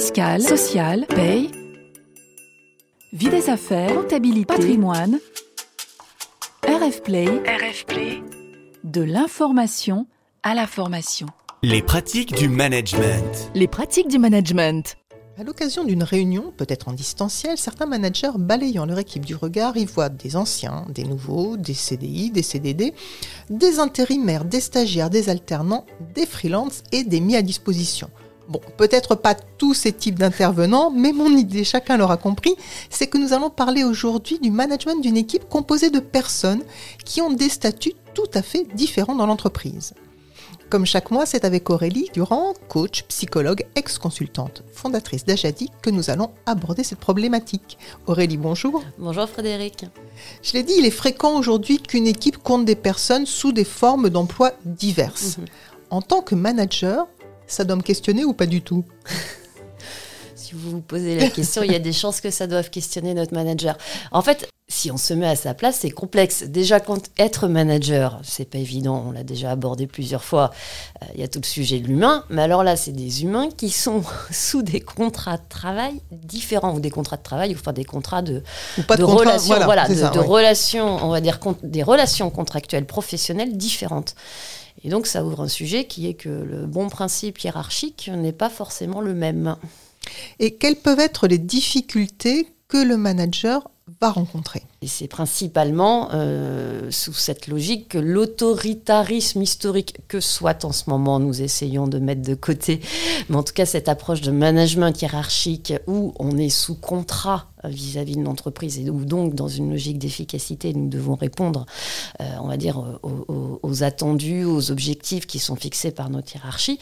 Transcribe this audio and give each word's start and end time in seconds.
fiscale, 0.00 0.40
sociale, 0.40 1.06
paye, 1.08 1.50
vie 3.12 3.28
des 3.28 3.50
affaires, 3.50 3.94
comptabilité, 3.94 4.46
patrimoine. 4.46 5.18
RF 6.66 7.02
Play, 7.02 7.26
RF 7.26 7.84
Play, 7.84 8.22
de 8.82 9.02
l'information 9.02 10.06
à 10.42 10.54
la 10.54 10.66
formation. 10.66 11.26
Les 11.62 11.82
pratiques 11.82 12.34
du 12.34 12.48
management. 12.48 13.50
Les 13.54 13.68
pratiques 13.68 14.08
du 14.08 14.18
management. 14.18 14.96
À 15.38 15.44
l'occasion 15.44 15.84
d'une 15.84 16.02
réunion, 16.02 16.50
peut-être 16.56 16.88
en 16.88 16.94
distanciel, 16.94 17.58
certains 17.58 17.84
managers 17.84 18.38
balayant 18.38 18.86
leur 18.86 19.00
équipe 19.00 19.26
du 19.26 19.34
regard 19.34 19.76
y 19.76 19.84
voient 19.84 20.08
des 20.08 20.34
anciens, 20.34 20.86
des 20.88 21.04
nouveaux, 21.04 21.58
des 21.58 21.74
CDI, 21.74 22.30
des 22.30 22.42
CDD, 22.42 22.94
des 23.50 23.78
intérimaires, 23.78 24.46
des 24.46 24.60
stagiaires, 24.60 25.10
des 25.10 25.28
alternants, 25.28 25.84
des 26.14 26.24
freelances 26.24 26.84
et 26.90 27.04
des 27.04 27.20
mis 27.20 27.36
à 27.36 27.42
disposition. 27.42 28.08
Bon, 28.50 28.60
peut-être 28.76 29.14
pas 29.14 29.36
tous 29.36 29.74
ces 29.74 29.92
types 29.92 30.18
d'intervenants, 30.18 30.90
mais 30.90 31.12
mon 31.12 31.30
idée, 31.36 31.62
chacun 31.62 31.96
l'aura 31.96 32.16
compris, 32.16 32.56
c'est 32.90 33.06
que 33.06 33.16
nous 33.16 33.32
allons 33.32 33.48
parler 33.48 33.84
aujourd'hui 33.84 34.40
du 34.40 34.50
management 34.50 35.00
d'une 35.00 35.16
équipe 35.16 35.48
composée 35.48 35.90
de 35.90 36.00
personnes 36.00 36.64
qui 37.04 37.20
ont 37.20 37.30
des 37.30 37.48
statuts 37.48 37.94
tout 38.12 38.28
à 38.34 38.42
fait 38.42 38.66
différents 38.74 39.14
dans 39.14 39.26
l'entreprise. 39.26 39.94
Comme 40.68 40.84
chaque 40.84 41.12
mois, 41.12 41.26
c'est 41.26 41.44
avec 41.44 41.70
Aurélie 41.70 42.10
Durand, 42.12 42.54
coach, 42.68 43.04
psychologue, 43.04 43.64
ex-consultante, 43.76 44.64
fondatrice 44.72 45.24
d'Ajadi, 45.24 45.70
que 45.80 45.90
nous 45.90 46.10
allons 46.10 46.32
aborder 46.44 46.82
cette 46.82 46.98
problématique. 46.98 47.78
Aurélie, 48.08 48.36
bonjour. 48.36 48.82
Bonjour 48.98 49.28
Frédéric. 49.28 49.84
Je 50.42 50.54
l'ai 50.54 50.64
dit, 50.64 50.74
il 50.76 50.86
est 50.86 50.90
fréquent 50.90 51.38
aujourd'hui 51.38 51.80
qu'une 51.80 52.08
équipe 52.08 52.38
compte 52.38 52.64
des 52.64 52.74
personnes 52.74 53.26
sous 53.26 53.52
des 53.52 53.64
formes 53.64 54.10
d'emploi 54.10 54.54
diverses. 54.64 55.38
Mhm. 55.38 55.44
En 55.90 56.02
tant 56.02 56.22
que 56.22 56.34
manager, 56.34 57.06
ça 57.50 57.64
doit 57.64 57.76
me 57.76 57.82
questionner 57.82 58.24
ou 58.24 58.32
pas 58.32 58.46
du 58.46 58.62
tout 58.62 58.84
Si 60.34 60.54
vous 60.54 60.70
vous 60.70 60.80
posez 60.80 61.18
la 61.20 61.28
question, 61.28 61.62
il 61.62 61.70
y 61.70 61.76
a 61.76 61.80
des 61.80 61.92
chances 61.92 62.20
que 62.20 62.30
ça 62.30 62.46
doive 62.46 62.70
questionner 62.70 63.14
notre 63.14 63.34
manager. 63.34 63.76
En 64.10 64.22
fait, 64.22 64.48
si 64.66 64.90
on 64.90 64.96
se 64.96 65.12
met 65.14 65.26
à 65.26 65.36
sa 65.36 65.52
place, 65.52 65.78
c'est 65.80 65.90
complexe. 65.90 66.44
Déjà, 66.44 66.80
quand 66.80 67.10
être 67.18 67.46
manager, 67.46 68.20
c'est 68.24 68.46
pas 68.48 68.58
évident. 68.58 69.04
On 69.06 69.12
l'a 69.12 69.22
déjà 69.22 69.50
abordé 69.50 69.86
plusieurs 69.86 70.24
fois. 70.24 70.50
Euh, 71.02 71.06
il 71.14 71.20
y 71.20 71.24
a 71.24 71.28
tout 71.28 71.40
le 71.40 71.46
sujet 71.46 71.78
de 71.80 71.86
l'humain. 71.86 72.24
Mais 72.30 72.42
alors 72.42 72.64
là, 72.64 72.76
c'est 72.76 72.92
des 72.92 73.22
humains 73.22 73.48
qui 73.56 73.70
sont 73.70 74.02
sous 74.30 74.62
des 74.62 74.80
contrats 74.80 75.36
de 75.36 75.48
travail 75.48 76.00
différents, 76.10 76.74
ou 76.74 76.80
des 76.80 76.90
contrats 76.90 77.16
de 77.16 77.22
travail, 77.22 77.52
ou 77.52 77.58
enfin 77.58 77.72
des 77.72 77.84
contrats 77.84 78.22
de, 78.22 78.42
de, 78.78 79.02
relations, 79.04 79.60
voilà, 79.64 79.86
de, 79.88 80.18
relations, 80.18 81.04
on 81.04 81.10
va 81.10 81.20
dire 81.20 81.38
des 81.62 81.82
relations 81.82 82.30
contractuelles 82.30 82.86
professionnelles 82.86 83.56
différentes. 83.56 84.14
Et 84.84 84.88
donc, 84.88 85.06
ça 85.06 85.24
ouvre 85.24 85.40
un 85.40 85.48
sujet 85.48 85.84
qui 85.84 86.06
est 86.06 86.14
que 86.14 86.28
le 86.28 86.66
bon 86.66 86.88
principe 86.88 87.38
hiérarchique 87.38 88.10
n'est 88.14 88.32
pas 88.32 88.50
forcément 88.50 89.00
le 89.00 89.14
même. 89.14 89.56
Et 90.38 90.54
quelles 90.54 90.76
peuvent 90.76 91.00
être 91.00 91.26
les 91.26 91.38
difficultés 91.38 92.48
que 92.68 92.78
le 92.78 92.96
manager 92.96 93.68
va 94.00 94.10
rencontrer. 94.10 94.62
Et 94.82 94.86
c'est 94.86 95.08
principalement 95.08 96.08
euh, 96.12 96.90
sous 96.90 97.12
cette 97.12 97.48
logique 97.48 97.88
que 97.88 97.98
l'autoritarisme 97.98 99.42
historique, 99.42 99.96
que 100.08 100.20
soit 100.20 100.64
en 100.64 100.72
ce 100.72 100.88
moment 100.88 101.18
nous 101.18 101.42
essayons 101.42 101.86
de 101.86 101.98
mettre 101.98 102.22
de 102.22 102.34
côté, 102.34 102.80
mais 103.28 103.36
en 103.36 103.42
tout 103.42 103.52
cas 103.52 103.66
cette 103.66 103.88
approche 103.88 104.20
de 104.20 104.30
management 104.30 105.00
hiérarchique 105.00 105.74
où 105.86 106.14
on 106.18 106.36
est 106.38 106.50
sous 106.50 106.74
contrat 106.74 107.46
vis-à-vis 107.64 108.16
de 108.16 108.22
l'entreprise 108.22 108.78
et 108.78 108.88
où 108.88 109.04
donc 109.04 109.34
dans 109.34 109.48
une 109.48 109.70
logique 109.70 109.98
d'efficacité 109.98 110.72
nous 110.72 110.88
devons 110.88 111.14
répondre, 111.14 111.66
euh, 112.20 112.24
on 112.40 112.48
va 112.48 112.56
dire, 112.56 112.82
aux, 113.02 113.82
attendus, 113.82 114.44
aux 114.44 114.70
objectifs 114.70 115.26
qui 115.26 115.38
sont 115.38 115.56
fixés 115.56 115.90
par 115.90 116.10
notre 116.10 116.34
hiérarchie. 116.34 116.78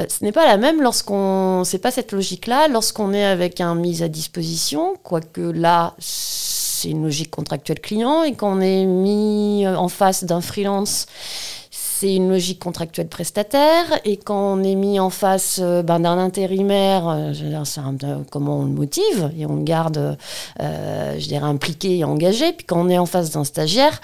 Euh, 0.00 0.04
ce 0.08 0.24
n'est 0.24 0.32
pas 0.32 0.46
la 0.46 0.58
même 0.58 0.80
lorsqu'on, 0.80 1.62
c'est 1.64 1.78
pas 1.78 1.90
cette 1.90 2.12
logique-là 2.12 2.68
lorsqu'on 2.68 3.12
est 3.12 3.24
avec 3.24 3.60
un 3.60 3.74
mise 3.74 4.02
à 4.02 4.08
disposition, 4.08 4.94
quoique 5.02 5.40
là 5.40 5.94
c'est 6.82 6.90
une 6.90 7.04
logique 7.04 7.30
contractuelle 7.30 7.80
client 7.80 8.24
et 8.24 8.34
qu'on 8.34 8.60
est 8.60 8.84
mis 8.84 9.64
en 9.68 9.88
face 9.88 10.24
d'un 10.24 10.40
freelance 10.40 11.06
c'est 12.02 12.16
une 12.16 12.30
logique 12.30 12.58
contractuelle 12.58 13.06
prestataire. 13.06 13.84
Et 14.04 14.16
quand 14.16 14.54
on 14.54 14.64
est 14.64 14.74
mis 14.74 14.98
en 14.98 15.08
face 15.08 15.60
euh, 15.62 15.84
ben, 15.84 16.00
d'un 16.00 16.18
intérimaire, 16.18 17.06
euh, 17.06 18.22
comment 18.28 18.58
on 18.58 18.64
le 18.64 18.72
motive 18.72 19.30
et 19.38 19.46
on 19.46 19.54
le 19.54 19.62
garde, 19.62 20.18
euh, 20.60 21.14
je 21.16 21.28
dirais, 21.28 21.46
impliqué 21.46 21.98
et 21.98 22.04
engagé. 22.04 22.54
Puis 22.54 22.66
quand 22.66 22.80
on 22.84 22.88
est 22.88 22.98
en 22.98 23.06
face 23.06 23.30
d'un 23.30 23.44
stagiaire, 23.44 24.00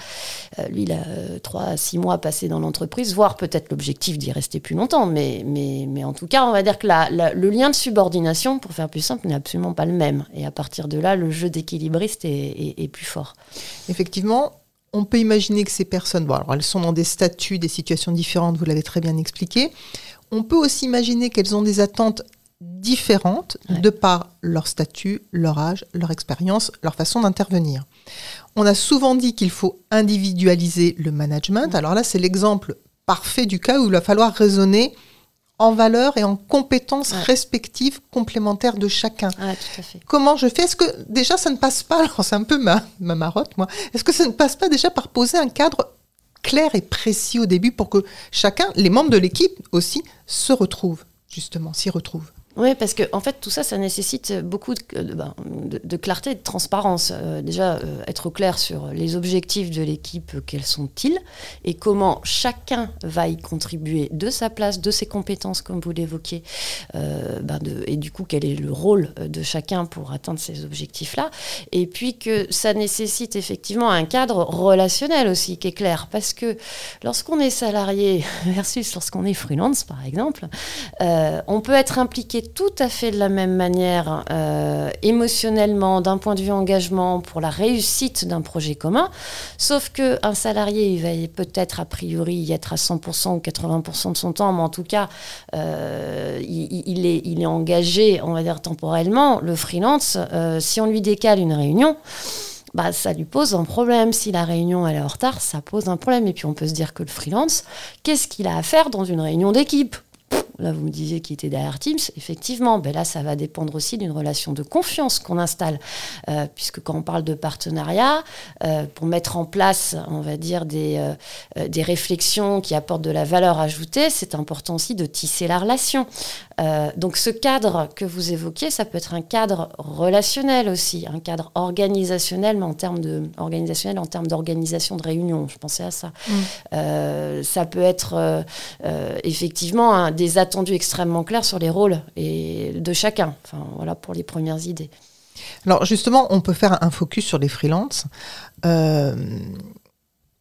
lui, 0.69 0.83
il 0.83 0.93
a 0.93 1.39
trois 1.43 1.63
à 1.63 1.77
six 1.77 1.97
mois 1.97 2.19
passés 2.19 2.47
dans 2.47 2.61
l'entreprise, 2.61 3.13
voire 3.13 3.35
peut-être 3.35 3.69
l'objectif 3.69 4.17
d'y 4.17 4.31
rester 4.31 4.61
plus 4.61 4.75
longtemps. 4.75 5.05
Mais, 5.05 5.43
mais, 5.45 5.85
mais 5.85 6.05
en 6.05 6.13
tout 6.13 6.27
cas, 6.27 6.45
on 6.45 6.53
va 6.53 6.63
dire 6.63 6.79
que 6.79 6.87
le 6.87 7.49
lien 7.49 7.69
de 7.69 7.75
subordination, 7.75 8.59
pour 8.59 8.71
faire 8.71 8.87
plus 8.87 9.01
simple, 9.01 9.27
n'est 9.27 9.35
absolument 9.35 9.73
pas 9.73 9.85
le 9.85 9.93
même. 9.93 10.23
Et 10.33 10.45
à 10.45 10.51
partir 10.51 10.87
de 10.87 10.97
là, 10.97 11.17
le 11.17 11.31
jeu 11.31 11.49
d'équilibriste 11.49 12.23
est 12.23 12.91
plus 12.93 13.05
fort. 13.05 13.33
Effectivement, 13.89 14.53
on 14.93 15.05
peut 15.05 15.19
imaginer 15.19 15.63
que 15.63 15.71
ces 15.71 15.85
personnes, 15.85 16.25
bon, 16.25 16.35
alors 16.35 16.53
elles 16.53 16.63
sont 16.63 16.81
dans 16.81 16.93
des 16.93 17.03
statuts, 17.03 17.59
des 17.59 17.67
situations 17.67 18.11
différentes, 18.11 18.57
vous 18.57 18.65
l'avez 18.65 18.83
très 18.83 19.01
bien 19.01 19.17
expliqué. 19.17 19.71
On 20.31 20.43
peut 20.43 20.55
aussi 20.55 20.85
imaginer 20.85 21.29
qu'elles 21.29 21.55
ont 21.55 21.61
des 21.61 21.79
attentes 21.79 22.21
différentes 22.61 23.57
de 23.69 23.89
par 23.89 24.31
leur 24.41 24.67
statut, 24.67 25.21
leur 25.31 25.57
âge, 25.59 25.85
leur 25.93 26.11
expérience, 26.11 26.71
leur 26.83 26.95
façon 26.95 27.21
d'intervenir. 27.21 27.85
On 28.55 28.65
a 28.65 28.75
souvent 28.75 29.15
dit 29.15 29.33
qu'il 29.33 29.49
faut 29.49 29.79
individualiser 29.91 30.95
le 30.99 31.11
management. 31.11 31.73
Alors 31.73 31.93
là, 31.93 32.03
c'est 32.03 32.19
l'exemple 32.19 32.75
parfait 33.05 33.45
du 33.45 33.59
cas 33.59 33.79
où 33.79 33.85
il 33.85 33.91
va 33.91 34.01
falloir 34.01 34.33
raisonner 34.33 34.93
en 35.59 35.73
valeur 35.73 36.17
et 36.17 36.23
en 36.23 36.37
compétences 36.37 37.11
respectives 37.11 37.99
complémentaires 38.11 38.77
de 38.77 38.87
chacun. 38.87 39.29
Comment 40.07 40.37
je 40.37 40.47
fais? 40.47 40.63
Est-ce 40.63 40.75
que 40.75 40.85
déjà 41.07 41.37
ça 41.37 41.49
ne 41.49 41.57
passe 41.57 41.83
pas? 41.83 41.99
Alors 41.99 42.23
c'est 42.23 42.35
un 42.35 42.43
peu 42.43 42.57
ma, 42.57 42.83
ma 42.99 43.15
marotte, 43.15 43.57
moi. 43.57 43.67
Est-ce 43.93 44.03
que 44.03 44.13
ça 44.13 44.25
ne 44.25 44.31
passe 44.31 44.55
pas 44.55 44.69
déjà 44.69 44.89
par 44.89 45.09
poser 45.09 45.37
un 45.37 45.49
cadre 45.49 45.89
clair 46.41 46.73
et 46.73 46.81
précis 46.81 47.39
au 47.39 47.45
début 47.45 47.73
pour 47.73 47.89
que 47.89 48.05
chacun, 48.31 48.67
les 48.75 48.89
membres 48.89 49.09
de 49.09 49.17
l'équipe 49.17 49.59
aussi, 49.73 50.01
se 50.25 50.53
retrouvent, 50.53 51.03
justement, 51.27 51.73
s'y 51.73 51.89
retrouvent? 51.89 52.31
Oui, 52.57 52.73
parce 52.73 52.95
que 52.95 53.03
en 53.13 53.19
fait, 53.19 53.37
tout 53.39 53.51
ça, 53.51 53.63
ça 53.63 53.77
nécessite 53.77 54.33
beaucoup 54.41 54.73
de, 54.73 55.13
ben, 55.13 55.35
clarté 56.01 56.31
et 56.31 56.35
de 56.35 56.41
transparence. 56.41 57.13
Euh, 57.13 57.41
déjà, 57.41 57.75
euh, 57.75 58.01
être 58.07 58.29
clair 58.31 58.57
sur 58.57 58.87
les 58.87 59.15
objectifs 59.15 59.69
de 59.69 59.83
l'équipe, 59.83 60.31
quels 60.45 60.65
sont-ils, 60.65 61.19
et 61.63 61.75
comment 61.75 62.21
chacun 62.23 62.91
va 63.03 63.27
y 63.27 63.37
contribuer 63.37 64.09
de 64.11 64.31
sa 64.31 64.49
place, 64.49 64.81
de 64.81 64.89
ses 64.89 65.05
compétences, 65.05 65.61
comme 65.61 65.79
vous 65.79 65.91
l'évoquiez, 65.91 66.43
euh, 66.95 67.39
ben 67.41 67.59
et 67.85 67.97
du 67.97 68.11
coup, 68.11 68.25
quel 68.27 68.43
est 68.43 68.55
le 68.55 68.71
rôle 68.71 69.13
de 69.15 69.43
chacun 69.43 69.85
pour 69.85 70.11
atteindre 70.11 70.39
ces 70.39 70.65
objectifs-là. 70.65 71.29
Et 71.71 71.85
puis 71.85 72.17
que 72.17 72.51
ça 72.51 72.73
nécessite 72.73 73.35
effectivement 73.35 73.91
un 73.91 74.05
cadre 74.05 74.43
relationnel 74.43 75.27
aussi 75.27 75.57
qui 75.57 75.67
est 75.67 75.73
clair, 75.73 76.07
parce 76.11 76.33
que 76.33 76.57
lorsqu'on 77.03 77.39
est 77.39 77.51
salarié 77.51 78.23
versus 78.45 78.93
lorsqu'on 78.95 79.23
est 79.25 79.33
freelance, 79.35 79.83
par 79.83 80.03
exemple, 80.03 80.47
on 80.99 81.61
peut 81.61 81.73
être 81.73 81.99
impliqué 81.99 82.38
tout 82.41 82.73
à 82.79 82.89
fait 82.89 83.11
de 83.11 83.17
la 83.17 83.29
même 83.29 83.55
manière 83.55 84.23
euh, 84.29 84.89
émotionnellement, 85.01 86.01
d'un 86.01 86.17
point 86.17 86.35
de 86.35 86.41
vue 86.41 86.51
engagement, 86.51 87.19
pour 87.21 87.41
la 87.41 87.49
réussite 87.49 88.25
d'un 88.25 88.41
projet 88.41 88.75
commun. 88.75 89.09
Sauf 89.57 89.89
qu'un 89.89 90.33
salarié, 90.33 90.87
il 90.87 91.01
va 91.01 91.09
peut-être 91.27 91.79
a 91.79 91.85
priori 91.85 92.35
y 92.35 92.53
être 92.53 92.73
à 92.73 92.75
100% 92.75 93.35
ou 93.35 93.39
80% 93.39 94.11
de 94.11 94.17
son 94.17 94.33
temps, 94.33 94.53
mais 94.53 94.61
en 94.61 94.69
tout 94.69 94.83
cas, 94.83 95.09
euh, 95.55 96.39
il, 96.41 97.05
est, 97.05 97.45
engagé, 97.45 98.21
on 98.23 98.33
va 98.33 98.43
dire 98.43 98.61
temporellement. 98.61 99.39
Le 99.41 99.55
freelance, 99.55 100.17
euh, 100.33 100.59
si 100.59 100.81
on 100.81 100.85
lui 100.85 101.01
décale 101.01 101.39
une 101.39 101.53
réunion, 101.53 101.97
bah, 102.73 102.91
ça 102.91 103.13
lui 103.13 103.25
pose 103.25 103.55
un 103.55 103.63
problème. 103.63 104.13
Si 104.13 104.31
la 104.31 104.43
réunion 104.43 104.87
elle 104.87 104.97
est 104.97 105.01
en 105.01 105.07
retard, 105.07 105.41
ça 105.41 105.61
pose 105.61 105.89
un 105.89 105.97
problème. 105.97 106.27
Et 106.27 106.33
puis 106.33 106.45
on 106.45 106.53
peut 106.53 106.67
se 106.67 106.73
dire 106.73 106.93
que 106.93 107.03
le 107.03 107.09
freelance, 107.09 107.63
qu'est-ce 108.03 108.27
qu'il 108.27 108.47
a 108.47 108.57
à 108.57 108.63
faire 108.63 108.89
dans 108.89 109.05
une 109.05 109.21
réunion 109.21 109.51
d'équipe? 109.51 109.95
Là, 110.59 110.73
vous 110.73 110.81
me 110.81 110.89
disiez 110.89 111.21
qu'il 111.21 111.35
était 111.35 111.49
derrière 111.49 111.79
Teams. 111.79 111.99
Effectivement, 112.17 112.79
ben 112.79 112.93
là, 112.93 113.05
ça 113.05 113.23
va 113.23 113.35
dépendre 113.35 113.73
aussi 113.75 113.97
d'une 113.97 114.11
relation 114.11 114.51
de 114.51 114.61
confiance 114.61 115.19
qu'on 115.19 115.39
installe. 115.39 115.79
Euh, 116.29 116.47
puisque 116.53 116.81
quand 116.81 116.95
on 116.95 117.01
parle 117.01 117.23
de 117.23 117.33
partenariat, 117.33 118.23
euh, 118.63 118.85
pour 118.93 119.07
mettre 119.07 119.37
en 119.37 119.45
place, 119.45 119.95
on 120.07 120.19
va 120.19 120.37
dire, 120.37 120.65
des, 120.65 120.97
euh, 121.57 121.67
des 121.67 121.81
réflexions 121.81 122.59
qui 122.59 122.75
apportent 122.75 123.01
de 123.01 123.11
la 123.11 123.23
valeur 123.23 123.59
ajoutée, 123.59 124.09
c'est 124.09 124.35
important 124.35 124.75
aussi 124.75 124.95
de 124.95 125.05
tisser 125.05 125.47
la 125.47 125.59
relation. 125.59 126.05
Donc 126.97 127.17
ce 127.17 127.29
cadre 127.29 127.89
que 127.95 128.05
vous 128.05 128.31
évoquiez, 128.31 128.69
ça 128.69 128.85
peut 128.85 128.97
être 128.97 129.13
un 129.13 129.21
cadre 129.21 129.69
relationnel 129.77 130.69
aussi, 130.69 131.05
un 131.11 131.19
cadre 131.19 131.51
organisationnel, 131.55 132.57
mais 132.57 132.65
en 132.65 132.73
termes 132.73 132.99
de, 132.99 133.23
organisationnel 133.37 133.99
en 133.99 134.05
termes 134.05 134.27
d'organisation 134.27 134.97
de 134.97 135.03
réunion. 135.03 135.47
Je 135.47 135.57
pensais 135.57 135.83
à 135.83 135.91
ça. 135.91 136.11
Mmh. 136.27 137.43
ça 137.43 137.65
peut 137.65 137.81
être 137.81 138.43
effectivement 139.23 139.93
un, 139.93 140.11
des 140.11 140.37
attendu 140.37 140.73
extrêmement 140.73 141.23
clair 141.23 141.45
sur 141.45 141.59
les 141.59 141.69
rôles 141.69 142.01
et 142.15 142.73
de 142.75 142.93
chacun. 142.93 143.35
Enfin, 143.45 143.65
voilà 143.75 143.95
pour 143.95 144.13
les 144.13 144.23
premières 144.23 144.65
idées. 144.67 144.89
Alors 145.65 145.85
justement, 145.85 146.27
on 146.31 146.41
peut 146.41 146.53
faire 146.53 146.83
un 146.83 146.89
focus 146.89 147.25
sur 147.25 147.37
les 147.37 147.49
freelances. 147.49 148.05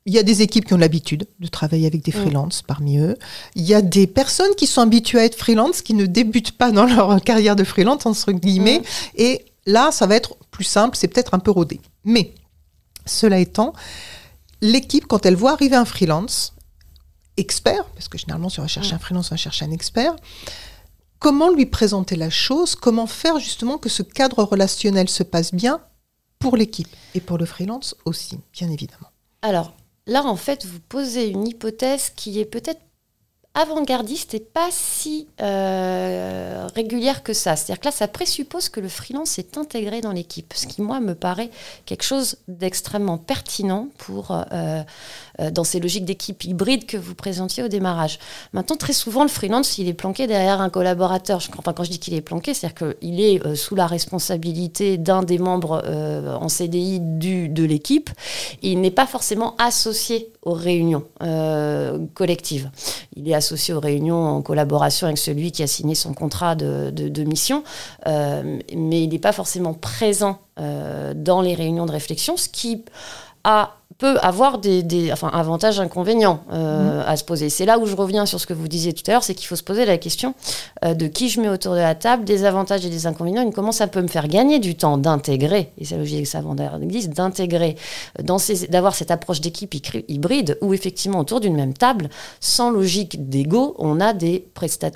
Il 0.08 0.14
y 0.14 0.18
a 0.18 0.22
des 0.22 0.40
équipes 0.40 0.64
qui 0.64 0.72
ont 0.72 0.78
l'habitude 0.78 1.28
de 1.38 1.48
travailler 1.48 1.86
avec 1.86 2.02
des 2.02 2.12
Mm. 2.12 2.22
freelances 2.22 2.62
parmi 2.62 2.96
eux. 2.96 3.14
Il 3.54 3.64
y 3.64 3.74
a 3.74 3.82
des 3.82 4.06
personnes 4.06 4.54
qui 4.56 4.66
sont 4.66 4.80
habituées 4.80 5.20
à 5.20 5.24
être 5.26 5.36
freelance, 5.36 5.82
qui 5.82 5.92
ne 5.92 6.06
débutent 6.06 6.52
pas 6.52 6.70
dans 6.72 6.86
leur 6.86 7.20
carrière 7.20 7.56
de 7.56 7.62
freelance, 7.62 8.06
entre 8.06 8.32
guillemets. 8.32 8.78
Mm. 8.78 8.84
Et 9.16 9.44
là, 9.66 9.92
ça 9.92 10.06
va 10.06 10.16
être 10.16 10.36
plus 10.50 10.64
simple, 10.64 10.96
c'est 10.96 11.08
peut-être 11.08 11.34
un 11.34 11.38
peu 11.38 11.50
rodé. 11.50 11.78
Mais, 12.04 12.32
cela 13.04 13.38
étant, 13.38 13.74
l'équipe, 14.62 15.06
quand 15.06 15.26
elle 15.26 15.36
voit 15.36 15.52
arriver 15.52 15.76
un 15.76 15.84
freelance, 15.84 16.54
expert, 17.36 17.84
parce 17.94 18.08
que 18.08 18.16
généralement, 18.16 18.48
si 18.48 18.60
on 18.60 18.62
va 18.62 18.68
chercher 18.68 18.94
un 18.94 18.98
freelance, 18.98 19.26
on 19.30 19.34
va 19.34 19.36
chercher 19.36 19.66
un 19.66 19.72
expert, 19.72 20.16
comment 21.18 21.50
lui 21.50 21.66
présenter 21.66 22.16
la 22.16 22.30
chose, 22.30 22.76
comment 22.76 23.06
faire 23.06 23.38
justement 23.40 23.76
que 23.76 23.90
ce 23.90 24.02
cadre 24.02 24.42
relationnel 24.42 25.10
se 25.10 25.22
passe 25.22 25.52
bien 25.52 25.82
pour 26.38 26.56
l'équipe 26.56 26.88
et 27.14 27.20
pour 27.20 27.36
le 27.36 27.44
freelance 27.44 27.94
aussi, 28.06 28.38
bien 28.54 28.70
évidemment? 28.70 29.10
Alors 29.42 29.74
là, 30.08 30.24
en 30.24 30.36
fait, 30.36 30.66
vous 30.66 30.80
posez 30.80 31.28
une 31.28 31.46
hypothèse 31.46 32.10
qui 32.10 32.40
est 32.40 32.44
peut-être 32.44 32.80
avant-gardiste 33.58 34.34
et 34.34 34.40
pas 34.40 34.68
si 34.70 35.26
euh, 35.42 36.68
régulière 36.76 37.24
que 37.24 37.32
ça. 37.32 37.56
C'est-à-dire 37.56 37.80
que 37.80 37.86
là, 37.86 37.90
ça 37.90 38.06
présuppose 38.06 38.68
que 38.68 38.78
le 38.78 38.88
freelance 38.88 39.38
est 39.40 39.58
intégré 39.58 40.00
dans 40.00 40.12
l'équipe, 40.12 40.52
ce 40.54 40.68
qui, 40.68 40.80
moi, 40.80 41.00
me 41.00 41.14
paraît 41.14 41.50
quelque 41.84 42.04
chose 42.04 42.36
d'extrêmement 42.46 43.18
pertinent 43.18 43.88
pour, 43.98 44.30
euh, 44.30 44.82
euh, 45.40 45.50
dans 45.50 45.64
ces 45.64 45.80
logiques 45.80 46.04
d'équipe 46.04 46.44
hybride 46.44 46.86
que 46.86 46.96
vous 46.96 47.16
présentiez 47.16 47.64
au 47.64 47.68
démarrage. 47.68 48.20
Maintenant, 48.52 48.76
très 48.76 48.92
souvent, 48.92 49.22
le 49.22 49.28
freelance, 49.28 49.76
il 49.78 49.88
est 49.88 49.94
planqué 49.94 50.28
derrière 50.28 50.60
un 50.60 50.70
collaborateur. 50.70 51.42
Enfin, 51.56 51.72
quand 51.72 51.82
je 51.82 51.90
dis 51.90 51.98
qu'il 51.98 52.14
est 52.14 52.20
planqué, 52.20 52.54
c'est-à-dire 52.54 52.92
qu'il 52.92 53.20
est 53.20 53.56
sous 53.56 53.74
la 53.74 53.88
responsabilité 53.88 54.98
d'un 54.98 55.24
des 55.24 55.38
membres 55.38 55.82
en 56.40 56.48
CDI 56.48 57.00
de 57.00 57.64
l'équipe. 57.64 58.10
Il 58.62 58.80
n'est 58.80 58.92
pas 58.92 59.06
forcément 59.06 59.56
associé 59.58 60.32
aux 60.42 60.52
réunions 60.52 61.04
collectives. 62.14 62.70
Il 63.16 63.28
est 63.28 63.34
associé 63.34 63.47
aux 63.52 63.80
réunions 63.80 64.26
en 64.26 64.42
collaboration 64.42 65.06
avec 65.06 65.18
celui 65.18 65.52
qui 65.52 65.62
a 65.62 65.66
signé 65.66 65.94
son 65.94 66.14
contrat 66.14 66.54
de 66.54 67.24
mission, 67.24 67.62
euh, 68.06 68.58
mais 68.74 69.02
il 69.02 69.08
n'est 69.10 69.18
pas 69.18 69.32
forcément 69.32 69.74
présent 69.74 70.38
euh, 70.58 71.12
dans 71.14 71.40
les 71.40 71.54
réunions 71.54 71.86
de 71.86 71.92
réflexion, 71.92 72.36
ce 72.36 72.48
qui 72.48 72.84
a 73.44 73.77
peut 73.98 74.16
avoir 74.22 74.58
des, 74.58 74.84
des 74.84 75.12
enfin, 75.12 75.28
avantages, 75.28 75.80
inconvénients 75.80 76.40
euh, 76.52 77.02
à 77.04 77.16
se 77.16 77.24
poser. 77.24 77.50
C'est 77.50 77.64
là 77.64 77.78
où 77.80 77.86
je 77.86 77.96
reviens 77.96 78.26
sur 78.26 78.38
ce 78.40 78.46
que 78.46 78.54
vous 78.54 78.68
disiez 78.68 78.92
tout 78.92 79.02
à 79.08 79.10
l'heure, 79.10 79.24
c'est 79.24 79.34
qu'il 79.34 79.48
faut 79.48 79.56
se 79.56 79.64
poser 79.64 79.84
la 79.84 79.98
question 79.98 80.34
euh, 80.84 80.94
de 80.94 81.08
qui 81.08 81.28
je 81.28 81.40
mets 81.40 81.48
autour 81.48 81.74
de 81.74 81.80
la 81.80 81.96
table, 81.96 82.24
des 82.24 82.44
avantages 82.44 82.86
et 82.86 82.90
des 82.90 83.06
inconvénients, 83.08 83.42
et 83.42 83.50
comment 83.52 83.72
ça 83.72 83.88
peut 83.88 84.00
me 84.00 84.06
faire 84.06 84.28
gagner 84.28 84.60
du 84.60 84.76
temps 84.76 84.98
d'intégrer, 84.98 85.72
et 85.78 85.84
c'est 85.84 85.96
la 85.96 86.02
logique 86.02 86.22
que 86.22 86.28
ça 86.28 86.42
existe, 86.80 87.10
d'intégrer, 87.10 87.74
d'avoir 88.68 88.94
cette 88.94 89.10
approche 89.10 89.40
d'équipe 89.40 89.74
hy- 89.74 90.04
hybride 90.06 90.58
où 90.60 90.72
effectivement 90.74 91.18
autour 91.18 91.40
d'une 91.40 91.56
même 91.56 91.74
table, 91.74 92.08
sans 92.40 92.70
logique 92.70 93.28
d'ego, 93.28 93.74
on, 93.78 94.00
a 94.00 94.12
des 94.12 94.46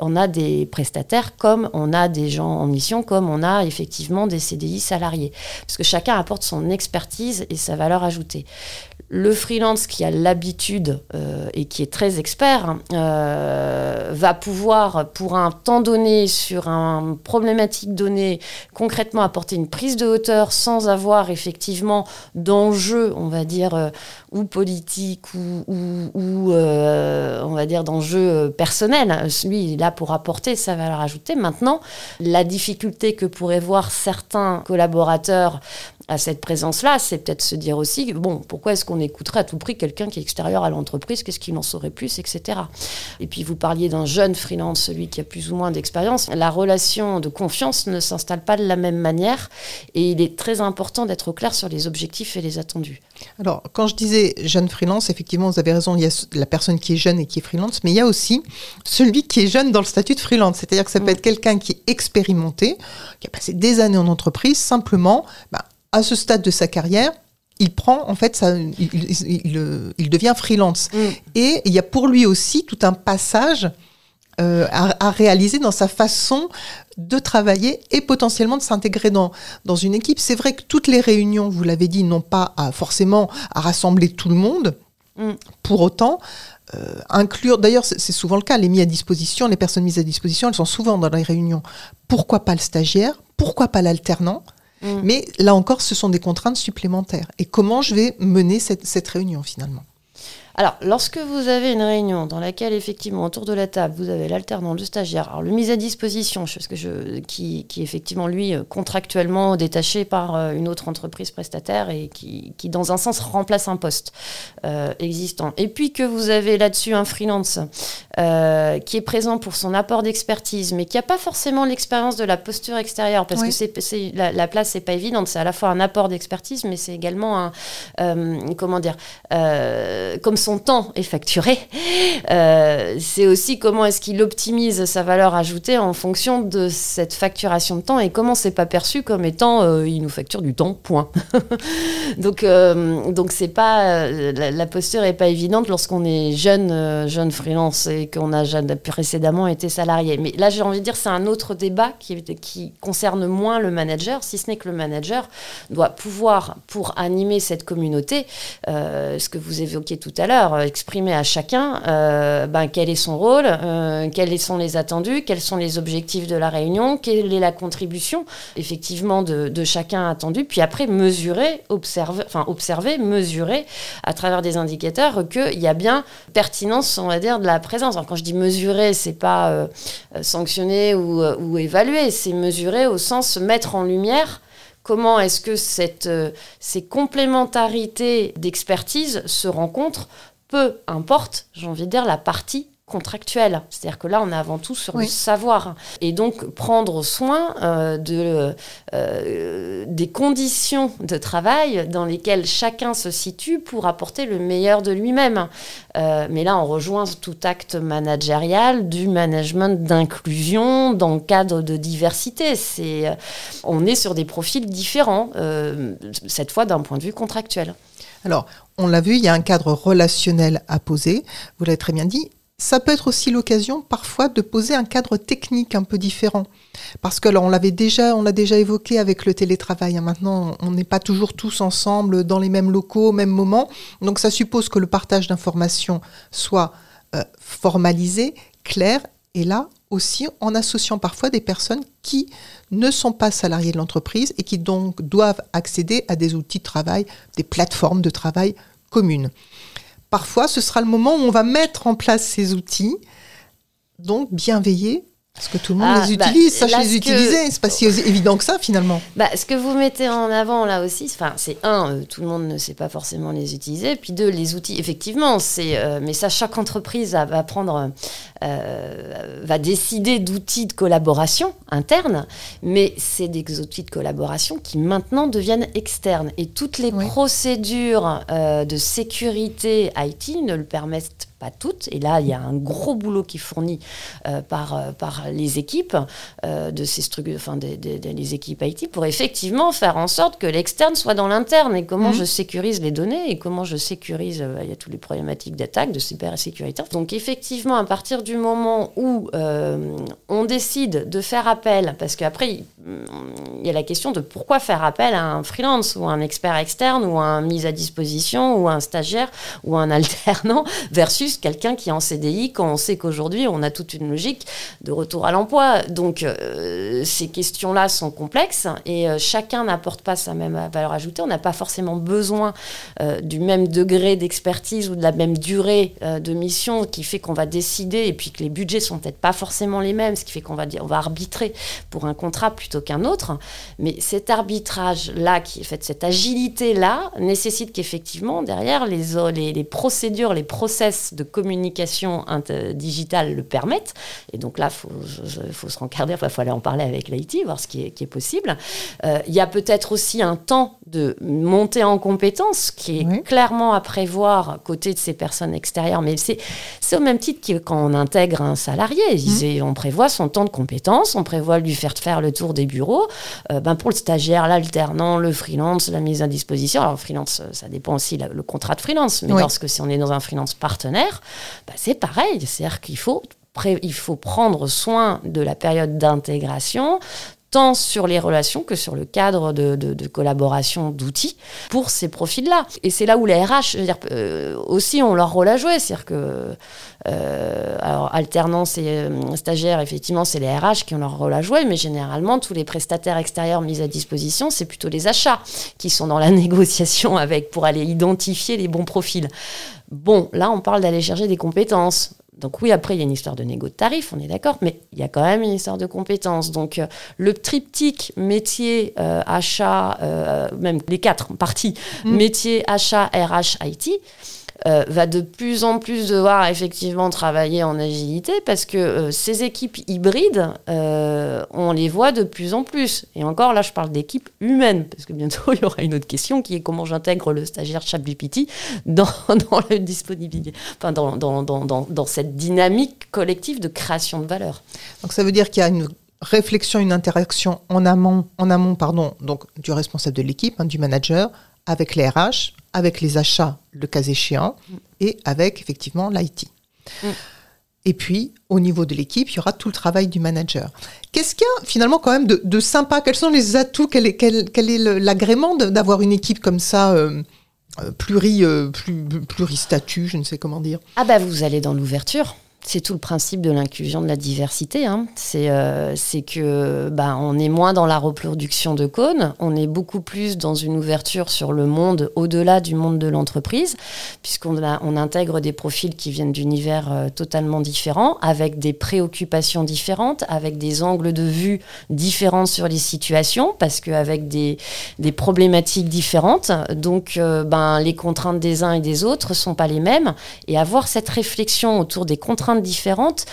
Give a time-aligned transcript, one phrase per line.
[0.00, 4.26] on a des prestataires comme on a des gens en mission, comme on a effectivement
[4.28, 5.32] des CDI salariés.
[5.66, 8.44] Parce que chacun apporte son expertise et sa valeur ajoutée.
[9.14, 15.36] Le freelance qui a l'habitude euh, et qui est très expert euh, va pouvoir, pour
[15.36, 18.40] un temps donné, sur une problématique donnée,
[18.72, 23.90] concrètement apporter une prise de hauteur sans avoir effectivement d'enjeux, on va dire, euh,
[24.30, 25.62] ou politiques ou,
[26.54, 29.28] on va dire d'enjeux personnels.
[29.44, 31.34] Lui, là pour apporter sa valeur ajoutée.
[31.34, 31.80] Maintenant,
[32.18, 35.60] la difficulté que pourraient voir certains collaborateurs
[36.08, 39.56] à cette présence-là, c'est peut-être se dire aussi, bon, pourquoi est-ce qu'on écouterait à tout
[39.56, 42.60] prix quelqu'un qui est extérieur à l'entreprise, qu'est-ce qu'il en saurait plus, etc.
[43.20, 46.28] Et puis vous parliez d'un jeune freelance, celui qui a plus ou moins d'expérience.
[46.28, 49.48] La relation de confiance ne s'installe pas de la même manière
[49.94, 53.00] et il est très important d'être au clair sur les objectifs et les attendus.
[53.38, 56.78] Alors, quand je disais jeune freelance, effectivement, vous avez raison, il y a la personne
[56.78, 58.42] qui est jeune et qui est freelance, mais il y a aussi
[58.84, 60.58] celui qui est jeune dans le statut de freelance.
[60.58, 61.10] C'est-à-dire que ça peut Mm.
[61.10, 62.76] être quelqu'un qui est expérimenté,
[63.20, 67.12] qui a passé des années en entreprise, simplement, bah, à ce stade de sa carrière,
[67.58, 70.88] il prend, en fait, ça, il, il- il, il devient freelance.
[71.34, 73.70] Et il y a pour lui aussi tout un passage
[74.40, 76.48] euh, à, à réaliser dans sa façon
[76.96, 79.30] de travailler et potentiellement de s'intégrer dans,
[79.66, 80.18] dans une équipe.
[80.18, 84.08] C'est vrai que toutes les réunions, vous l'avez dit, n'ont pas à, forcément à rassembler
[84.08, 84.76] tout le monde.
[85.16, 85.32] Mm.
[85.62, 86.18] Pour autant,
[86.74, 89.98] euh, inclure, d'ailleurs c'est c'est souvent le cas, les mis à disposition, les personnes mises
[89.98, 91.62] à disposition, elles sont souvent dans les réunions.
[92.08, 93.20] Pourquoi pas le stagiaire?
[93.36, 94.42] Pourquoi pas l'alternant?
[94.82, 95.00] Mm.
[95.02, 97.30] Mais là encore, ce sont des contraintes supplémentaires.
[97.38, 99.84] Et comment je vais mener cette, cette réunion finalement?
[100.54, 104.28] Alors, lorsque vous avez une réunion dans laquelle, effectivement, autour de la table, vous avez
[104.28, 108.54] l'alternant, le stagiaire, alors le mise à disposition, que je, qui, qui est effectivement, lui,
[108.54, 113.18] euh, contractuellement détaché par euh, une autre entreprise prestataire et qui, qui, dans un sens,
[113.20, 114.12] remplace un poste
[114.66, 115.52] euh, existant.
[115.56, 117.58] Et puis que vous avez là-dessus un freelance
[118.18, 122.24] euh, qui est présent pour son apport d'expertise, mais qui n'a pas forcément l'expérience de
[122.24, 123.48] la posture extérieure, parce Oui.
[123.48, 125.28] que c'est, c'est- la, la place, c'est pas évidente.
[125.28, 127.52] C'est à la fois un apport d'expertise, mais c'est également un,
[128.00, 128.96] euh, comment dire,
[130.22, 131.56] comme son temps est facturé,
[132.30, 137.76] euh, c'est aussi comment est-ce qu'il optimise sa valeur ajoutée en fonction de cette facturation
[137.76, 140.74] de temps et comment c'est pas perçu comme étant euh, il nous facture du temps,
[140.74, 141.08] point.
[142.18, 147.86] donc euh, donc c'est pas la, posture est pas évidente lorsqu'on est jeune jeune freelance
[147.86, 148.44] et qu'on a
[148.76, 150.18] précédemment été salarié.
[150.18, 153.70] Mais là j'ai envie de dire c'est un autre débat qui qui concerne moins le
[153.70, 155.28] manager, si ce n'est que le manager
[155.70, 158.26] doit pouvoir pour animer cette communauté,
[158.66, 162.96] ce que vous évoquiez tout à l'heure, euh, exprimer à chacun euh, ben, quel est
[162.96, 167.32] son rôle, euh, quels sont les attendus, quels sont les objectifs de la réunion, quelle
[167.32, 168.24] est la contribution
[168.56, 173.66] effectivement de, chacun attendu, puis après mesurer, observer, enfin observer, mesurer
[174.02, 177.94] à travers des indicateurs qu'il y a bien pertinence, on va dire, de la présence.
[177.96, 179.68] Alors, quand je dis mesurer, c'est pas
[180.20, 184.40] sanctionner ou, ou évaluer, c'est mesurer au sens mettre en lumière
[184.82, 190.08] comment est-ce que euh, ces complémentarités d'expertise se rencontrent,
[190.48, 193.62] peu importe, j'ai envie de dire, la partie contractuel.
[193.70, 195.74] C'est-à-dire que là, on est avant tout sur le savoir.
[196.02, 198.54] Et donc, prendre soin euh, de,
[198.94, 204.92] euh, des conditions de travail dans lesquelles chacun se situe pour apporter le meilleur de
[204.92, 205.48] lui-même.
[205.96, 211.76] Euh, mais là, on rejoint tout acte managérial du management d'inclusion dans le cadre de
[211.78, 212.54] diversité.
[212.54, 213.16] C'est,
[213.64, 215.30] on est sur des profils différents,
[216.26, 217.74] cette fois d'un point de vue contractuel.
[218.24, 218.46] Alors,
[218.78, 221.24] on l'a vu, il y a un cadre relationnel à poser.
[221.58, 222.30] Vous l'avez très bien dit
[222.62, 226.46] ça peut être aussi l'occasion parfois de poser un cadre technique un peu différent.
[227.00, 229.98] Parce que on l'avait déjà, on l'a déjà évoqué avec le télétravail.
[229.98, 230.00] Hein.
[230.00, 233.68] Maintenant, on n'est pas toujours tous ensemble dans les mêmes locaux au même moment.
[234.00, 236.00] Donc ça suppose que le partage d'informations
[236.30, 236.72] soit
[237.16, 239.00] euh, formalisé, clair,
[239.34, 242.30] et là aussi en associant parfois des personnes qui
[242.70, 246.62] ne sont pas salariés de l'entreprise et qui donc doivent accéder à des outils de
[246.62, 248.54] travail, des plateformes de travail
[248.88, 249.30] communes
[250.12, 252.96] parfois, ce sera le moment où on va mettre en place ces outils.
[253.98, 255.04] Donc, bien veiller
[255.42, 257.50] parce que tout le monde ah, les bah, utilise, sache les utiliser.
[257.50, 259.00] C'est pas si évident que ça finalement.
[259.16, 262.46] Bah, ce que vous mettez en avant là aussi, c'est un, euh, tout le monde
[262.46, 263.96] ne sait pas forcément les utiliser.
[263.96, 267.90] Puis deux, les outils, effectivement, c'est, euh, mais ça, chaque entreprise va prendre,
[268.44, 272.26] euh, va décider d'outils de collaboration interne,
[272.62, 276.30] mais c'est des outils de collaboration qui maintenant deviennent externes.
[276.36, 281.88] Et toutes les procédures de sécurité IT ne le permettent pas toutes.
[281.90, 283.80] Et là, il y a un gros boulot qui est fourni
[284.28, 285.96] euh, par, euh, par les équipes
[286.44, 290.46] euh, de ces structures, enfin des, des, équipes IT pour effectivement faire en sorte que
[290.46, 292.14] l'externe soit dans l'interne et comment mhm.
[292.14, 294.44] je sécurise les données et comment je sécurise.
[294.62, 296.84] il y a toutes les problématiques d'attaque, de cybersécurité.
[296.92, 299.28] Donc effectivement, à partir du moment où
[300.28, 302.60] on décide de faire appel, parce qu'après
[303.60, 306.56] il y a la question de pourquoi faire appel à un freelance ou un expert
[306.56, 309.30] externe ou un mise à disposition ou un stagiaire
[309.64, 313.70] ou un alternant versus quelqu'un qui est en CDI quand on sait qu'aujourd'hui, on a
[313.70, 314.46] toute une logique
[314.82, 315.82] de retour à l'emploi.
[315.88, 321.22] Donc, euh, ces questions-là sont complexes et euh, chacun n'apporte pas sa même valeur ajoutée.
[321.22, 322.54] On n'a pas forcément besoin
[323.00, 327.32] euh, du même degré d'expertise ou de la même durée de mission qui fait qu'on
[327.32, 330.32] va décider et puis que les budgets sont peut-être pas forcément les mêmes, ce qui
[330.32, 331.52] fait qu'on va, on va arbitrer
[331.90, 333.38] pour un contrat plutôt qu'un autre.
[333.78, 339.02] Mais cet arbitrage-là, qui est fait, cette agilité-là, nécessite qu'effectivement, derrière, les,
[339.34, 342.24] les, les procédures, les process de communication
[342.74, 343.94] digitale le permettent.
[344.32, 344.90] Et donc là, il faut,
[345.52, 348.04] faut, se rencarder, il faut aller en parler avec l'IT, voir ce qui est, qui
[348.04, 348.56] est possible.
[349.04, 353.72] Euh, il y a peut-être aussi un temps de montée en compétences qui est clairement
[353.72, 356.02] à prévoir côté de ces personnes extérieures.
[356.02, 359.02] Mais c'est au même titre que quand on intègre un salarié.
[359.14, 359.62] Mmh.
[359.62, 363.08] On prévoit son temps de compétences, on prévoit lui faire faire le tour des bureaux.
[363.50, 366.82] Euh, ben pour le stagiaire, l'alternant, le freelance, la mise à disposition.
[366.82, 369.22] Alors, freelance, ça dépend aussi le contrat de freelance.
[369.22, 371.11] Mais lorsque si on est dans un freelance partenaire,
[371.66, 372.40] bah, c'est pareil.
[372.46, 373.22] C'est-à-dire qu'il faut,
[373.82, 377.00] il faut prendre soin de la période d'intégration,
[377.52, 381.36] tant sur les relations que sur le cadre de, collaboration d'outils
[381.70, 382.66] pour ces profils-là.
[382.82, 385.78] Et c'est là où les RH, dire, euh, aussi ont leur rôle à jouer.
[385.78, 386.56] C'est-à-dire que,
[387.08, 391.42] euh, alors, alternance et euh, stagiaire, effectivement, c'est les RH qui ont leur rôle à
[391.42, 395.40] jouer, mais généralement, tous les prestataires extérieurs mis à disposition, c'est plutôt les achats
[395.76, 399.28] qui sont dans la négociation avec pour aller identifier les bons profils.
[399.90, 402.14] Bon, là, on parle d'aller chercher des compétences.
[402.36, 404.56] Donc oui, après, il y a une histoire de négo de tarifs, on est d'accord,
[404.62, 406.50] mais il y a quand même une histoire de compétences.
[406.50, 406.86] Donc euh,
[407.18, 411.74] le triptyque métier, euh, achat, euh, même les quatre parties,
[412.04, 412.10] mmh.
[412.10, 413.90] métier, achat, RH, IT,
[414.66, 419.42] euh, va de plus en plus devoir effectivement travailler en agilité parce que euh, ces
[419.42, 423.06] équipes hybrides, euh, on les voit de plus en plus.
[423.16, 426.06] Et encore, là, je parle d'équipes humaines parce que bientôt, il y aura une autre
[426.06, 428.48] question qui est comment j'intègre le stagiaire ChatGPT
[428.86, 434.26] dans, dans la disponibilité, enfin, dans, dans, dans, dans, cette dynamique collective de création de
[434.26, 434.62] valeur.
[435.02, 435.88] Donc ça veut dire qu'il y a une
[436.20, 440.78] réflexion, une interaction en amont, en amont pardon, donc du responsable de l'équipe, hein, du
[440.78, 441.30] manager,
[441.66, 444.56] avec les RH, avec les achats, le cas échéant,
[445.00, 446.46] et avec effectivement l'IT.
[447.02, 447.08] Mm.
[447.84, 450.70] Et puis, au niveau de l'équipe, il y aura tout le travail du manager.
[451.10, 453.00] Qu'est-ce qu'il y a finalement quand même de, sympa?
[453.00, 453.88] Quels sont les atouts?
[453.88, 457.22] Quel est, quel, est l'agrément d'avoir une équipe comme ça euh,
[457.80, 460.78] euh, pluri, euh, je ne sais comment dire?
[460.94, 464.86] Ah bah vous allez dans l'ouverture c'est tout le principe de l'inclusion de la diversité.
[464.86, 465.06] Hein.
[465.16, 465.94] C'est euh,
[466.26, 470.54] que bah, on est moins dans la reproduction de cônes, on est beaucoup plus dans
[470.54, 473.76] une ouverture sur le monde au-delà du monde de l'entreprise,
[474.22, 480.24] puisqu'on on intègre des profils qui viennent d'univers euh, totalement différents, avec des préoccupations différentes,
[480.28, 484.58] avec des angles de vue différents sur les situations, parce qu'avec des,
[484.98, 489.66] des problématiques différentes, donc euh, ben, les contraintes des uns et des autres sont pas
[489.66, 490.14] les mêmes,
[490.46, 493.26] et avoir cette réflexion autour des contraintes différentes.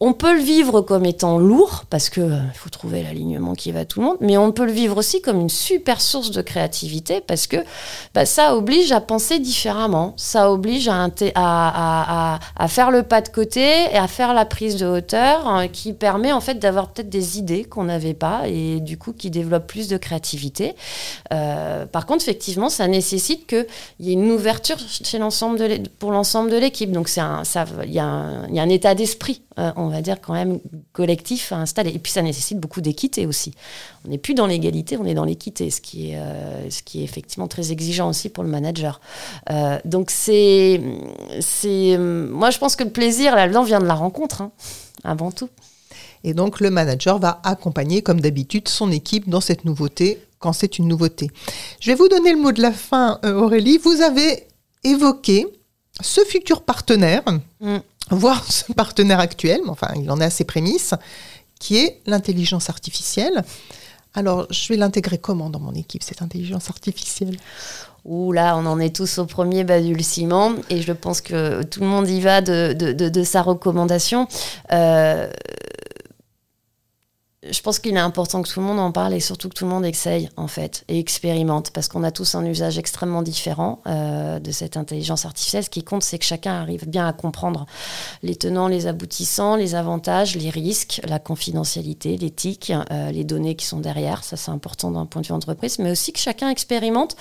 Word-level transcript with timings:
On 0.00 0.12
peut 0.12 0.34
le 0.34 0.40
vivre 0.40 0.80
comme 0.80 1.04
étant 1.04 1.38
lourd, 1.38 1.84
parce 1.90 2.08
qu'il 2.08 2.22
euh, 2.22 2.38
faut 2.54 2.70
trouver 2.70 3.02
l'alignement 3.02 3.54
qui 3.54 3.72
va 3.72 3.84
tout 3.84 4.00
le 4.00 4.06
monde, 4.06 4.16
mais 4.20 4.38
on 4.38 4.52
peut 4.52 4.64
le 4.64 4.70
vivre 4.70 4.96
aussi 4.96 5.20
comme 5.20 5.40
une 5.40 5.48
super 5.48 6.00
source 6.00 6.30
de 6.30 6.40
créativité, 6.40 7.20
parce 7.20 7.48
que 7.48 7.56
bah, 8.14 8.24
ça 8.24 8.56
oblige 8.56 8.92
à 8.92 9.00
penser 9.00 9.40
différemment, 9.40 10.14
ça 10.16 10.52
oblige 10.52 10.88
à, 10.88 12.38
faire 12.68 12.92
le 12.92 13.02
pas 13.02 13.22
de 13.22 13.28
côté 13.28 13.60
et 13.92 13.96
à 13.96 14.06
faire 14.06 14.34
la 14.34 14.44
prise 14.44 14.76
de 14.76 14.86
hauteur, 14.86 15.48
hein, 15.48 15.66
qui 15.66 15.92
permet 15.92 16.30
en 16.32 16.40
fait 16.40 16.60
d'avoir 16.60 16.90
peut-être 16.90 17.10
des 17.10 17.38
idées 17.38 17.64
qu'on 17.64 17.84
n'avait 17.84 18.14
pas, 18.14 18.42
et 18.46 18.78
du 18.78 18.98
coup 18.98 19.12
qui 19.12 19.30
développe 19.30 19.66
plus 19.66 19.88
de 19.88 19.96
créativité. 19.96 20.76
Euh, 21.32 21.86
par 21.86 22.06
contre, 22.06 22.22
effectivement, 22.22 22.68
ça 22.68 22.86
nécessite 22.86 23.48
qu'il 23.48 23.66
y 23.98 24.10
ait 24.10 24.12
une 24.12 24.30
ouverture 24.30 24.76
chez 24.78 25.18
l'ensemble 25.18 25.58
de 25.58 25.88
pour 25.98 26.12
l'ensemble 26.12 26.50
de 26.50 26.56
l'équipe, 26.56 26.92
donc 26.92 27.10
il 27.16 27.92
y, 27.92 27.98
a 27.98 28.04
un 28.04 28.68
état 28.68 28.94
d'esprit. 28.94 29.42
Euh, 29.58 29.72
on 29.88 29.90
va 29.90 30.02
dire, 30.02 30.20
quand 30.20 30.34
même 30.34 30.60
collectif 30.92 31.52
à 31.52 31.56
installer. 31.56 31.90
Et 31.90 31.98
puis 31.98 32.12
ça 32.12 32.22
nécessite 32.22 32.60
beaucoup 32.60 32.80
d'équité 32.80 33.26
aussi. 33.26 33.52
On 34.04 34.10
n'est 34.10 34.18
plus 34.18 34.34
dans 34.34 34.46
l'égalité, 34.46 34.96
on 34.96 35.04
est 35.04 35.14
dans 35.14 35.24
l'équité, 35.24 35.70
ce, 35.70 35.80
qui 35.80 36.10
est, 36.10 36.18
euh, 36.18 36.70
ce 36.70 36.82
qui 36.82 37.00
est 37.00 37.04
effectivement 37.04 37.48
très 37.48 37.72
exigeant 37.72 38.08
aussi 38.08 38.28
pour 38.28 38.44
le 38.44 38.50
manager. 38.50 39.00
Euh, 39.50 39.78
donc 39.84 40.10
c'est, 40.10 40.80
c'est, 41.40 41.96
moi 41.98 42.50
je 42.50 42.58
pense 42.58 42.76
que 42.76 42.84
le 42.84 42.90
plaisir 42.90 43.34
là-dedans 43.34 43.64
vient 43.64 43.80
de 43.80 43.86
la 43.86 43.94
rencontre, 43.94 44.42
hein, 44.42 44.52
avant 45.04 45.30
tout. 45.30 45.48
Et 46.24 46.34
donc 46.34 46.60
le 46.60 46.70
manager 46.70 47.18
va 47.18 47.40
accompagner, 47.44 48.02
comme 48.02 48.20
d'habitude, 48.20 48.68
son 48.68 48.92
équipe 48.92 49.28
dans 49.28 49.40
cette 49.40 49.64
nouveauté 49.64 50.20
quand 50.38 50.52
c'est 50.52 50.78
une 50.78 50.86
nouveauté. 50.88 51.30
Je 51.80 51.90
vais 51.90 51.96
vous 51.96 52.08
donner 52.08 52.32
le 52.32 52.38
mot 52.38 52.52
de 52.52 52.62
la 52.62 52.72
fin, 52.72 53.18
euh, 53.24 53.40
Aurélie. 53.40 53.78
Vous 53.78 54.02
avez 54.02 54.44
évoqué 54.84 55.46
ce 56.00 56.20
futur 56.22 56.62
partenaire. 56.62 57.22
Mm 57.60 57.78
voir 58.10 58.44
ce 58.50 58.72
partenaire 58.72 59.20
actuel, 59.20 59.60
mais 59.64 59.70
enfin, 59.70 59.88
il 59.96 60.10
en 60.10 60.20
est 60.20 60.24
à 60.24 60.30
ses 60.30 60.44
prémices, 60.44 60.94
qui 61.58 61.78
est 61.78 62.00
l'intelligence 62.06 62.70
artificielle. 62.70 63.44
Alors, 64.14 64.46
je 64.50 64.68
vais 64.68 64.76
l'intégrer 64.76 65.18
comment 65.18 65.50
dans 65.50 65.60
mon 65.60 65.74
équipe, 65.74 66.02
cette 66.02 66.22
intelligence 66.22 66.70
artificielle? 66.70 67.36
Ouh 68.04 68.32
là, 68.32 68.56
on 68.56 68.64
en 68.64 68.80
est 68.80 68.94
tous 68.94 69.18
au 69.18 69.26
premier 69.26 69.64
balbutiement 69.64 70.52
et 70.70 70.80
je 70.80 70.92
pense 70.92 71.20
que 71.20 71.62
tout 71.62 71.80
le 71.80 71.86
monde 71.86 72.08
y 72.08 72.20
va 72.20 72.40
de, 72.40 72.72
de, 72.72 73.22
sa 73.22 73.42
recommandation. 73.42 74.26
Euh, 74.72 75.28
je 77.50 77.60
pense 77.60 77.78
qu'il 77.78 77.94
est 77.94 78.00
important 78.00 78.42
que 78.42 78.48
tout 78.48 78.60
le 78.60 78.66
monde 78.66 78.78
en 78.78 78.92
parle 78.92 79.14
et 79.14 79.20
surtout 79.20 79.48
que 79.48 79.54
tout 79.54 79.64
le 79.64 79.70
monde 79.70 79.84
essaye 79.84 80.28
en 80.36 80.48
fait 80.48 80.84
et 80.88 80.98
expérimente 80.98 81.70
parce 81.70 81.88
qu'on 81.88 82.02
a 82.02 82.10
tous 82.10 82.34
un 82.34 82.44
usage 82.44 82.78
extrêmement 82.78 83.22
différent 83.22 83.80
euh, 83.86 84.38
de 84.38 84.50
cette 84.50 84.76
intelligence 84.76 85.24
artificielle. 85.24 85.64
Ce 85.64 85.70
qui 85.70 85.82
compte, 85.82 86.02
c'est 86.02 86.18
que 86.18 86.24
chacun 86.24 86.60
arrive 86.60 86.88
bien 86.88 87.06
à 87.06 87.12
comprendre 87.12 87.66
les 88.22 88.36
tenants, 88.36 88.68
les 88.68 88.86
aboutissants, 88.86 89.56
les 89.56 89.74
avantages, 89.74 90.36
les 90.36 90.50
risques, 90.50 91.00
la 91.06 91.18
confidentialité, 91.18 92.16
l'éthique, 92.16 92.72
euh, 92.90 93.10
les 93.10 93.24
données 93.24 93.54
qui 93.54 93.66
sont 93.66 93.80
derrière. 93.80 94.24
Ça, 94.24 94.36
c'est 94.36 94.50
important 94.50 94.90
d'un 94.90 95.06
point 95.06 95.22
de 95.22 95.26
vue 95.26 95.34
entreprise, 95.34 95.78
mais 95.78 95.90
aussi 95.90 96.12
que 96.12 96.18
chacun 96.18 96.50
expérimente 96.50 97.16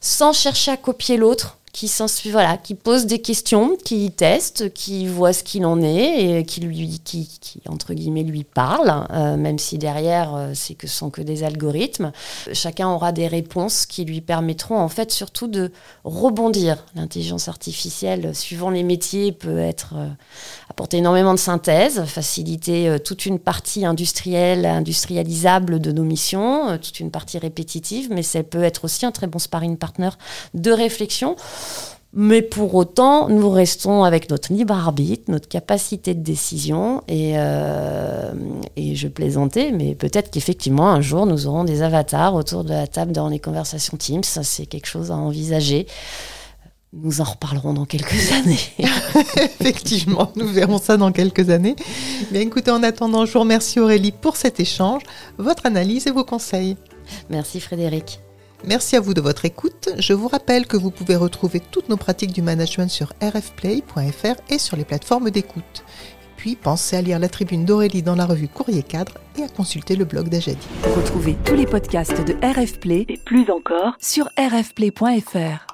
sans 0.00 0.32
chercher 0.32 0.70
à 0.70 0.76
copier 0.76 1.16
l'autre 1.16 1.58
qui 1.76 1.92
voilà, 2.30 2.56
qui 2.56 2.74
pose 2.74 3.04
des 3.04 3.18
questions, 3.18 3.76
qui 3.76 4.10
teste, 4.10 4.72
qui 4.72 5.06
voit 5.06 5.34
ce 5.34 5.44
qu'il 5.44 5.66
en 5.66 5.82
est 5.82 6.38
et 6.38 6.44
qui 6.46 6.62
lui, 6.62 7.02
qui, 7.04 7.28
entre 7.68 7.92
guillemets 7.92 8.22
lui 8.22 8.44
parle, 8.44 9.06
euh, 9.10 9.36
même 9.36 9.58
si 9.58 9.76
derrière 9.76 10.34
euh, 10.34 10.52
c'est 10.54 10.72
que 10.72 10.86
sont 10.86 11.10
que 11.10 11.20
des 11.20 11.44
algorithmes. 11.44 12.12
Chacun 12.54 12.88
aura 12.88 13.12
des 13.12 13.26
réponses 13.26 13.84
qui 13.84 14.06
lui 14.06 14.22
permettront 14.22 14.78
en 14.78 14.88
fait 14.88 15.12
surtout 15.12 15.48
de 15.48 15.70
rebondir. 16.04 16.82
L'intelligence 16.94 17.46
artificielle, 17.46 18.34
suivant 18.34 18.70
les 18.70 18.82
métiers, 18.82 19.32
peut 19.32 19.58
être 19.58 19.96
euh, 19.98 20.08
apporter 20.70 20.96
énormément 20.96 21.34
de 21.34 21.38
synthèse, 21.38 22.04
faciliter 22.06 22.96
toute 23.04 23.26
une 23.26 23.38
partie 23.38 23.84
industrielle, 23.84 24.64
industrialisable 24.64 25.78
de 25.78 25.92
nos 25.92 26.04
missions, 26.04 26.78
toute 26.78 27.00
une 27.00 27.10
partie 27.10 27.36
répétitive, 27.36 28.08
mais 28.10 28.22
ça 28.22 28.42
peut 28.42 28.62
être 28.62 28.86
aussi 28.86 29.04
un 29.04 29.12
très 29.12 29.26
bon 29.26 29.38
sparring 29.38 29.76
partner 29.76 30.08
de 30.54 30.70
réflexion 30.70 31.36
mais 32.18 32.40
pour 32.40 32.74
autant, 32.74 33.28
nous 33.28 33.50
restons 33.50 34.02
avec 34.02 34.30
notre 34.30 34.50
libre 34.50 34.72
arbitre, 34.72 35.30
notre 35.30 35.48
capacité 35.48 36.14
de 36.14 36.22
décision. 36.22 37.02
Et, 37.08 37.32
euh, 37.36 38.32
et 38.74 38.94
je 38.94 39.06
plaisantais, 39.06 39.70
mais 39.70 39.94
peut-être 39.94 40.30
qu'effectivement, 40.30 40.88
un 40.88 41.02
jour, 41.02 41.26
nous 41.26 41.46
aurons 41.46 41.64
des 41.64 41.82
avatars 41.82 42.34
autour 42.34 42.64
de 42.64 42.70
la 42.70 42.86
table 42.86 43.12
dans 43.12 43.28
les 43.28 43.38
conversations 43.38 43.98
Teams. 43.98 44.24
Ça, 44.24 44.42
c'est 44.44 44.64
quelque 44.64 44.86
chose 44.86 45.10
à 45.10 45.16
envisager. 45.16 45.86
Nous 46.94 47.20
en 47.20 47.24
reparlerons 47.24 47.74
dans 47.74 47.84
quelques 47.84 48.32
années. 48.32 48.60
Effectivement, 49.60 50.32
nous 50.36 50.48
verrons 50.48 50.78
ça 50.78 50.96
dans 50.96 51.12
quelques 51.12 51.50
années. 51.50 51.76
Bien 52.30 52.40
écoutez, 52.40 52.70
en 52.70 52.82
attendant, 52.82 53.26
je 53.26 53.34
vous 53.34 53.40
remercie 53.40 53.78
Aurélie 53.78 54.12
pour 54.12 54.36
cet 54.36 54.58
échange, 54.58 55.02
votre 55.36 55.66
analyse 55.66 56.06
et 56.06 56.12
vos 56.12 56.24
conseils. 56.24 56.78
Merci 57.28 57.60
Frédéric. 57.60 58.20
Merci 58.64 58.96
à 58.96 59.00
vous 59.00 59.14
de 59.14 59.20
votre 59.20 59.44
écoute. 59.44 59.90
Je 59.98 60.12
vous 60.12 60.28
rappelle 60.28 60.66
que 60.66 60.76
vous 60.76 60.90
pouvez 60.90 61.16
retrouver 61.16 61.60
toutes 61.60 61.88
nos 61.88 61.96
pratiques 61.96 62.32
du 62.32 62.42
management 62.42 62.88
sur 62.88 63.12
rfplay.fr 63.22 64.40
et 64.50 64.58
sur 64.58 64.76
les 64.76 64.84
plateformes 64.84 65.30
d'écoute. 65.30 65.84
Puis 66.36 66.56
pensez 66.56 66.96
à 66.96 67.02
lire 67.02 67.18
la 67.18 67.28
tribune 67.28 67.64
d'Aurélie 67.64 68.02
dans 68.02 68.14
la 68.14 68.26
revue 68.26 68.48
Courrier 68.48 68.82
Cadre 68.82 69.14
et 69.38 69.42
à 69.42 69.48
consulter 69.48 69.96
le 69.96 70.04
blog 70.04 70.28
d'Ajadi. 70.28 70.66
Retrouvez 70.94 71.36
tous 71.44 71.54
les 71.54 71.66
podcasts 71.66 72.24
de 72.24 72.34
RFplay 72.42 73.06
et 73.08 73.18
plus 73.18 73.50
encore 73.50 73.96
sur 74.00 74.28
rfplay.fr. 74.38 75.66